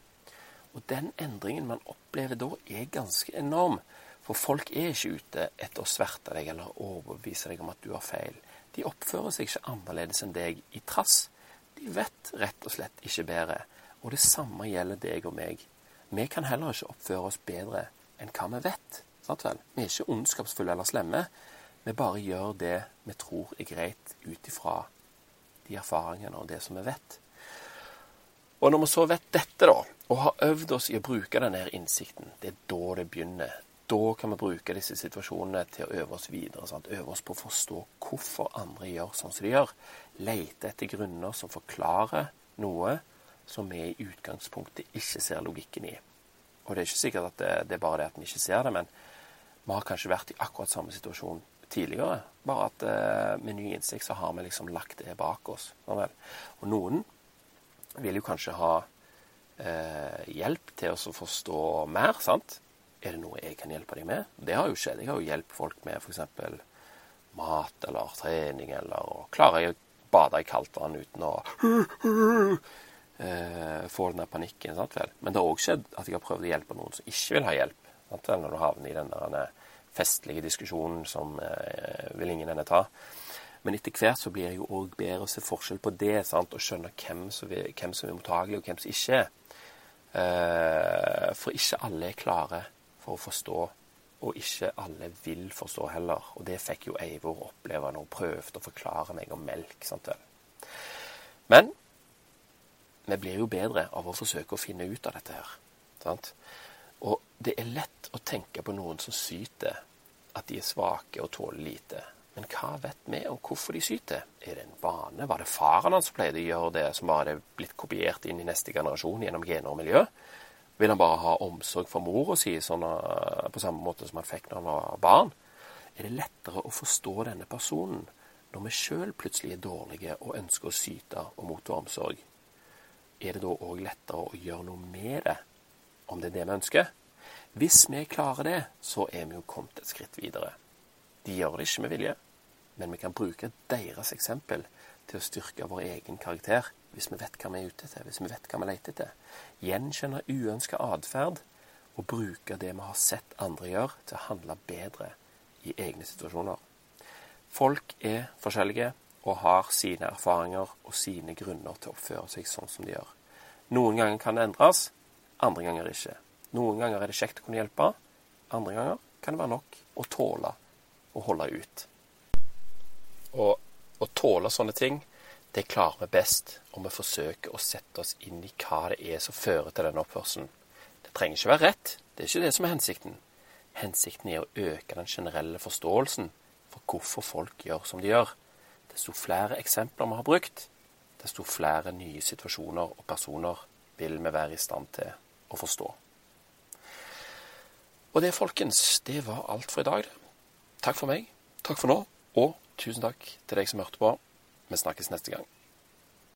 Og 0.74 0.84
den 0.90 1.12
endringen 1.22 1.70
man 1.70 1.84
opplever 1.90 2.38
da, 2.40 2.52
er 2.68 2.90
ganske 2.92 3.34
enorm. 3.38 3.80
For 4.26 4.38
folk 4.38 4.72
er 4.76 4.92
ikke 4.92 5.16
ute 5.18 5.48
etter 5.56 5.84
å 5.84 5.90
sverte 5.90 6.36
deg 6.36 6.52
eller 6.52 6.82
overbevise 6.84 7.50
deg 7.52 7.64
om 7.64 7.72
at 7.72 7.82
du 7.84 7.94
har 7.94 8.04
feil. 8.04 8.36
De 8.76 8.86
oppfører 8.86 9.34
seg 9.34 9.48
ikke 9.48 9.64
annerledes 9.72 10.22
enn 10.26 10.36
deg 10.36 10.60
i 10.76 10.82
trass. 10.86 11.28
De 11.78 11.90
vet 11.94 12.34
rett 12.38 12.68
og 12.68 12.74
slett 12.74 13.06
ikke 13.06 13.26
bedre. 13.30 13.62
Og 14.04 14.14
det 14.14 14.22
samme 14.22 14.68
gjelder 14.70 15.00
deg 15.02 15.26
og 15.30 15.38
meg. 15.38 15.64
Vi 16.10 16.28
kan 16.32 16.48
heller 16.48 16.76
ikke 16.76 16.92
oppføre 16.94 17.32
oss 17.32 17.40
bedre 17.48 17.88
enn 18.22 18.34
hva 18.34 18.50
vi 18.56 18.62
vet. 18.68 19.02
Sant 19.26 19.44
vel? 19.46 19.64
Vi 19.76 19.84
er 19.84 19.90
ikke 19.92 20.12
ondskapsfulle 20.14 20.76
eller 20.76 20.88
slemme. 20.88 21.24
Vi 21.88 21.96
bare 21.96 22.22
gjør 22.22 22.54
det 22.60 22.78
vi 23.08 23.16
tror 23.16 23.56
er 23.58 23.68
greit 23.70 24.16
ut 24.28 24.52
ifra 24.52 24.82
de 25.68 25.78
erfaringene 25.80 26.38
og 26.40 26.48
det 26.50 26.62
som 26.64 26.80
vi 26.80 26.86
vet. 26.88 27.20
Og 28.60 28.72
når 28.74 28.82
vi 28.84 28.90
så 28.90 29.06
vet 29.06 29.32
dette, 29.32 29.70
da, 29.70 29.78
og 30.08 30.22
har 30.24 30.44
øvd 30.48 30.72
oss 30.78 30.90
i 30.90 30.98
å 30.98 31.04
bruke 31.04 31.42
denne 31.44 31.68
innsikten, 31.78 32.32
det 32.42 32.54
er 32.54 32.62
da 32.72 32.96
det 32.98 33.10
begynner. 33.14 33.60
Da 33.88 34.14
kan 34.20 34.34
vi 34.34 34.40
bruke 34.42 34.76
disse 34.76 34.98
situasjonene 35.00 35.62
til 35.72 35.86
å 35.86 36.00
øve 36.02 36.18
oss 36.18 36.28
videre. 36.32 36.68
Sant? 36.68 36.90
Øve 36.92 37.14
oss 37.14 37.22
på 37.24 37.36
å 37.36 37.40
forstå 37.40 37.84
hvorfor 38.04 38.50
andre 38.60 38.90
gjør 38.90 39.14
sånn 39.16 39.36
som 39.36 39.46
de 39.46 39.54
gjør. 39.54 39.72
Lete 40.28 40.72
etter 40.72 40.90
grunner 40.92 41.36
som 41.38 41.52
forklarer 41.54 42.34
noe 42.64 42.98
som 43.48 43.70
vi 43.72 43.86
i 43.86 44.08
utgangspunktet 44.10 44.90
ikke 44.98 45.22
ser 45.24 45.46
logikken 45.46 45.88
i. 45.88 45.94
Og 46.66 46.74
det 46.76 46.82
er 46.82 46.90
ikke 46.90 47.00
sikkert 47.00 47.30
at 47.30 47.38
det, 47.40 47.52
det 47.70 47.78
er 47.78 47.84
bare 47.86 48.02
det 48.02 48.10
at 48.10 48.20
vi 48.20 48.28
ikke 48.28 48.44
ser 48.44 48.66
det, 48.68 48.74
men 48.76 48.90
vi 49.64 49.72
har 49.76 49.88
kanskje 49.88 50.12
vært 50.12 50.34
i 50.34 50.40
akkurat 50.44 50.72
samme 50.72 50.92
situasjon 50.96 51.40
tidligere. 51.74 52.22
Bare 52.48 52.70
at 52.70 52.86
eh, 52.88 53.34
med 53.44 53.58
ny 53.60 53.74
innsikt 53.76 54.06
så 54.08 54.18
har 54.18 54.34
vi 54.38 54.46
liksom 54.48 54.70
lagt 54.74 55.02
det 55.04 55.18
bak 55.20 55.50
oss. 55.52 55.72
Og 55.88 56.68
noen 56.70 57.04
vil 57.98 58.20
jo 58.20 58.26
kanskje 58.26 58.56
ha 58.58 58.74
eh, 59.58 60.24
hjelp 60.38 60.74
til 60.80 60.96
å 60.96 61.16
forstå 61.18 61.62
mer, 61.92 62.16
sant? 62.24 62.60
Er 63.02 63.14
det 63.14 63.22
noe 63.22 63.42
jeg 63.42 63.58
kan 63.60 63.72
hjelpe 63.74 63.98
deg 64.00 64.08
med? 64.10 64.32
Det 64.36 64.56
har 64.58 64.70
jo 64.70 64.78
skjedd. 64.80 65.02
Jeg 65.04 65.12
har 65.12 65.20
jo 65.20 65.28
hjulpet 65.28 65.58
folk 65.58 65.84
med 65.86 66.00
f.eks. 66.00 66.22
mat 67.38 67.88
eller 67.88 68.16
trening, 68.18 68.74
eller 68.74 69.12
og 69.14 69.28
klarer 69.34 69.64
jeg 69.64 69.76
å 69.76 69.80
bade 70.12 70.42
i 70.42 70.48
kaldt 70.48 70.80
vann 70.80 70.98
uten 70.98 71.26
å 71.28 71.34
eh, 73.20 73.86
få 73.92 74.10
den 74.12 74.24
der 74.24 74.32
panikken. 74.32 74.78
Sant 74.78 74.98
vel? 74.98 75.14
Men 75.20 75.34
det 75.34 75.44
har 75.44 75.52
òg 75.52 75.62
skjedd 75.62 75.86
at 75.94 76.08
jeg 76.08 76.18
har 76.18 76.26
prøvd 76.26 76.48
å 76.48 76.52
hjelpe 76.54 76.78
noen 76.78 76.96
som 76.98 77.12
ikke 77.12 77.38
vil 77.38 77.48
ha 77.50 77.56
hjelp. 77.60 77.94
Sant 78.12 78.32
vel? 78.32 78.44
Når 78.44 78.56
du 78.56 78.62
havner 78.64 78.92
i 78.92 78.98
den 78.98 79.14
der 79.14 79.56
festlige 79.98 80.46
diskusjonen 80.46 81.06
som 81.10 81.40
eh, 81.44 82.12
vil 82.18 82.34
ingen 82.34 82.54
ende 82.54 82.66
ta. 82.68 82.86
Men 83.66 83.76
etter 83.76 83.92
hvert 83.92 84.20
så 84.22 84.32
blir 84.32 84.52
det 84.52 84.60
jo 84.60 84.68
òg 84.78 84.94
bedre 84.96 85.26
å 85.26 85.30
se 85.30 85.42
forskjell 85.44 85.82
på 85.84 85.92
det 86.00 86.22
sant? 86.30 86.54
og 86.54 86.64
skjønne 86.64 86.94
hvem 86.96 87.28
som, 87.36 87.52
er, 87.52 87.74
hvem 87.76 87.96
som 87.98 88.10
er 88.10 88.16
mottagelig, 88.16 88.62
og 88.62 88.70
hvem 88.70 88.80
som 88.80 88.94
ikke 88.94 89.18
er. 89.18 89.32
Eh, 90.18 91.34
for 91.36 91.58
ikke 91.58 91.82
alle 91.88 92.12
er 92.12 92.22
klare 92.22 92.62
for 93.04 93.18
å 93.18 93.22
forstå, 93.22 93.66
og 94.18 94.40
ikke 94.40 94.72
alle 94.82 95.12
vil 95.26 95.50
forstå 95.54 95.90
heller. 95.94 96.32
Og 96.40 96.48
det 96.48 96.62
fikk 96.64 96.90
jo 96.90 96.96
Eivor 97.02 97.50
oppleve 97.50 97.92
når 97.92 98.06
hun 98.06 98.14
prøvde 98.14 98.62
å 98.62 98.66
forklare 98.70 99.18
meg 99.18 99.34
om 99.36 99.44
melk. 99.46 99.78
Sant? 99.86 100.10
Men 101.52 101.74
vi 103.08 103.20
blir 103.24 103.44
jo 103.44 103.52
bedre 103.52 103.88
av 103.96 104.08
å 104.08 104.16
forsøke 104.16 104.56
å 104.56 104.62
finne 104.62 104.88
ut 104.88 105.06
av 105.08 105.20
dette 105.20 105.36
her. 105.36 105.52
Sant? 106.04 106.34
Det 107.38 107.54
er 107.54 107.70
lett 107.70 108.10
å 108.18 108.20
tenke 108.26 108.64
på 108.66 108.74
noen 108.74 108.98
som 109.00 109.14
syter, 109.14 109.84
at 110.34 110.48
de 110.50 110.58
er 110.58 110.66
svake 110.66 111.22
og 111.22 111.30
tåler 111.34 111.62
lite. 111.62 112.02
Men 112.38 112.46
hva 112.50 112.76
vet 112.82 113.08
vi 113.10 113.20
om 113.30 113.38
hvorfor 113.42 113.74
de 113.74 113.82
syter? 113.82 114.26
Er 114.42 114.58
det 114.58 114.66
en 114.66 114.76
vane? 114.82 115.26
Var 115.30 115.42
det 115.42 115.50
faren 115.50 115.94
hans 115.94 116.10
som 116.10 116.18
pleide 116.18 116.42
å 116.42 116.48
gjøre 116.48 116.74
det, 116.76 116.88
som 116.98 117.10
bare 117.10 117.34
er 117.34 117.44
blitt 117.58 117.74
kopiert 117.78 118.26
inn 118.30 118.42
i 118.42 118.46
neste 118.46 118.74
generasjon 118.74 119.26
gjennom 119.26 119.46
gener 119.46 119.72
og 119.72 119.80
miljø? 119.80 120.04
Vil 120.78 120.94
han 120.94 121.02
bare 121.02 121.18
ha 121.24 121.34
omsorg 121.46 121.90
for 121.90 122.06
mora 122.06 122.36
si 122.38 122.54
sånn, 122.62 122.86
eh, 122.86 123.48
på 123.54 123.62
samme 123.62 123.82
måte 123.82 124.10
som 124.10 124.22
han 124.22 124.30
fikk 124.30 124.50
når 124.50 124.60
han 124.60 124.70
var 124.70 125.00
barn? 125.02 125.34
Er 125.98 126.06
det 126.06 126.14
lettere 126.18 126.62
å 126.62 126.74
forstå 126.74 127.16
denne 127.32 127.50
personen 127.50 128.06
når 128.54 128.68
vi 128.68 128.76
sjøl 128.82 129.14
plutselig 129.18 129.58
er 129.58 129.66
dårlige 129.66 130.18
og 130.22 130.38
ønsker 130.38 130.70
å 130.70 130.78
syte 130.78 131.26
og 131.38 131.50
motta 131.50 131.74
omsorg? 131.74 132.22
Er 133.20 133.34
det 133.34 133.42
da 133.42 133.50
òg 133.50 133.82
lettere 133.82 134.22
å 134.22 134.38
gjøre 134.38 134.70
noe 134.70 134.78
med 134.78 135.26
det, 135.26 135.38
om 136.08 136.22
det 136.22 136.30
er 136.30 136.38
det 136.38 136.46
vi 136.46 136.58
ønsker? 136.60 136.94
Hvis 137.58 137.88
vi 137.90 138.04
klarer 138.06 138.44
det, 138.44 138.64
så 138.82 139.08
er 139.10 139.26
vi 139.26 139.34
jo 139.34 139.42
kommet 139.50 139.80
et 139.82 139.90
skritt 139.90 140.18
videre. 140.22 140.52
De 141.26 141.34
gjør 141.34 141.56
det 141.58 141.64
ikke 141.66 141.82
med 141.82 141.90
vilje, 141.90 142.12
men 142.78 142.92
vi 142.94 143.00
kan 143.02 143.16
bruke 143.18 143.50
deres 143.72 144.12
eksempel 144.14 144.66
til 145.10 145.18
å 145.18 145.26
styrke 145.26 145.70
vår 145.72 145.82
egen 145.88 146.20
karakter 146.22 146.70
hvis 146.92 147.08
vi 147.10 147.18
vet 147.18 147.40
hva 147.42 147.50
vi 147.56 147.64
er 147.64 147.72
ute 147.72 147.88
etter, 147.88 148.06
hvis 148.06 148.22
vi 148.22 148.30
vet 148.30 148.46
hva 148.52 148.60
vi 148.62 148.68
leter 148.70 148.94
etter. 148.94 149.16
Gjenkjenne 149.66 150.22
uønska 150.30 150.78
atferd 150.86 151.42
og 151.96 152.06
bruke 152.14 152.60
det 152.62 152.76
vi 152.76 152.86
har 152.92 153.02
sett 153.08 153.34
andre 153.42 153.72
gjøre, 153.72 153.98
til 154.06 154.20
å 154.20 154.26
handle 154.28 154.60
bedre 154.70 155.10
i 155.66 155.74
egne 155.82 156.06
situasjoner. 156.06 156.62
Folk 157.50 157.98
er 158.06 158.30
forskjellige 158.44 158.92
og 159.24 159.42
har 159.42 159.74
sine 159.74 160.12
erfaringer 160.12 160.78
og 160.84 160.94
sine 160.94 161.34
grunner 161.34 161.82
til 161.82 161.90
å 161.90 161.98
oppføre 161.98 162.30
seg 162.38 162.46
sånn 162.54 162.70
som 162.70 162.86
de 162.86 162.94
gjør. 162.94 163.18
Noen 163.74 163.98
ganger 163.98 164.22
kan 164.22 164.38
det 164.38 164.46
endres, 164.52 164.92
andre 165.42 165.66
ganger 165.66 165.94
ikke. 165.96 166.20
Noen 166.56 166.80
ganger 166.80 167.04
er 167.04 167.12
det 167.12 167.18
kjekt 167.18 167.42
å 167.42 167.48
kunne 167.48 167.60
hjelpe. 167.60 167.92
Andre 168.56 168.76
ganger 168.78 169.04
kan 169.22 169.36
det 169.36 169.42
være 169.42 169.54
nok 169.56 169.78
å 170.00 170.06
tåle 170.08 170.54
å 171.18 171.24
holde 171.26 171.50
ut. 171.52 171.86
Og 173.36 174.04
å 174.04 174.08
tåle 174.14 174.52
sånne 174.54 174.76
ting, 174.78 175.02
det 175.52 175.68
klarer 175.68 176.06
vi 176.06 176.14
best 176.20 176.60
om 176.78 176.86
vi 176.86 176.94
forsøker 176.94 177.54
å 177.56 177.62
sette 177.62 178.04
oss 178.04 178.16
inn 178.30 178.44
i 178.46 178.52
hva 178.62 178.88
det 178.94 179.00
er 179.02 179.22
som 179.24 179.36
fører 179.36 179.74
til 179.74 179.88
den 179.88 180.00
oppførselen. 180.00 180.50
Det 181.04 181.14
trenger 181.18 181.40
ikke 181.40 181.54
være 181.54 181.66
rett. 181.72 181.98
Det 182.16 182.24
er 182.24 182.32
ikke 182.32 182.46
det 182.46 182.54
som 182.56 182.68
er 182.68 182.76
hensikten. 182.76 183.18
Hensikten 183.78 184.32
er 184.32 184.44
å 184.44 184.50
øke 184.56 184.98
den 184.98 185.10
generelle 185.10 185.60
forståelsen 185.62 186.32
for 186.74 186.86
hvorfor 186.86 187.26
folk 187.26 187.66
gjør 187.66 187.86
som 187.90 188.02
de 188.02 188.12
gjør. 188.12 188.34
Desto 188.94 189.14
flere 189.18 189.60
eksempler 189.62 190.10
vi 190.10 190.18
har 190.20 190.26
brukt, 190.26 190.68
desto 191.22 191.46
flere 191.46 191.94
nye 191.94 192.22
situasjoner 192.22 192.98
og 192.98 193.06
personer 193.10 193.66
vil 193.98 194.18
vi 194.18 194.34
være 194.34 194.54
i 194.54 194.62
stand 194.62 194.90
til 194.98 195.14
å 195.50 195.58
forstå. 195.58 195.94
Og 198.14 198.24
det, 198.24 198.34
folkens, 198.34 199.00
det 199.08 199.26
var 199.28 199.46
alt 199.52 199.72
for 199.72 199.84
i 199.84 199.88
dag. 199.88 200.08
Takk 200.84 200.98
for 201.00 201.12
meg. 201.12 201.28
Takk 201.64 201.82
for 201.82 201.92
nå. 201.92 202.00
Og 202.38 202.56
tusen 202.80 203.04
takk 203.04 203.30
til 203.48 203.60
deg 203.60 203.70
som 203.70 203.84
hørte 203.84 204.02
på. 204.02 204.16
Vi 204.70 204.80
snakkes 204.80 205.12
neste 205.14 205.34
gang. 205.34 205.46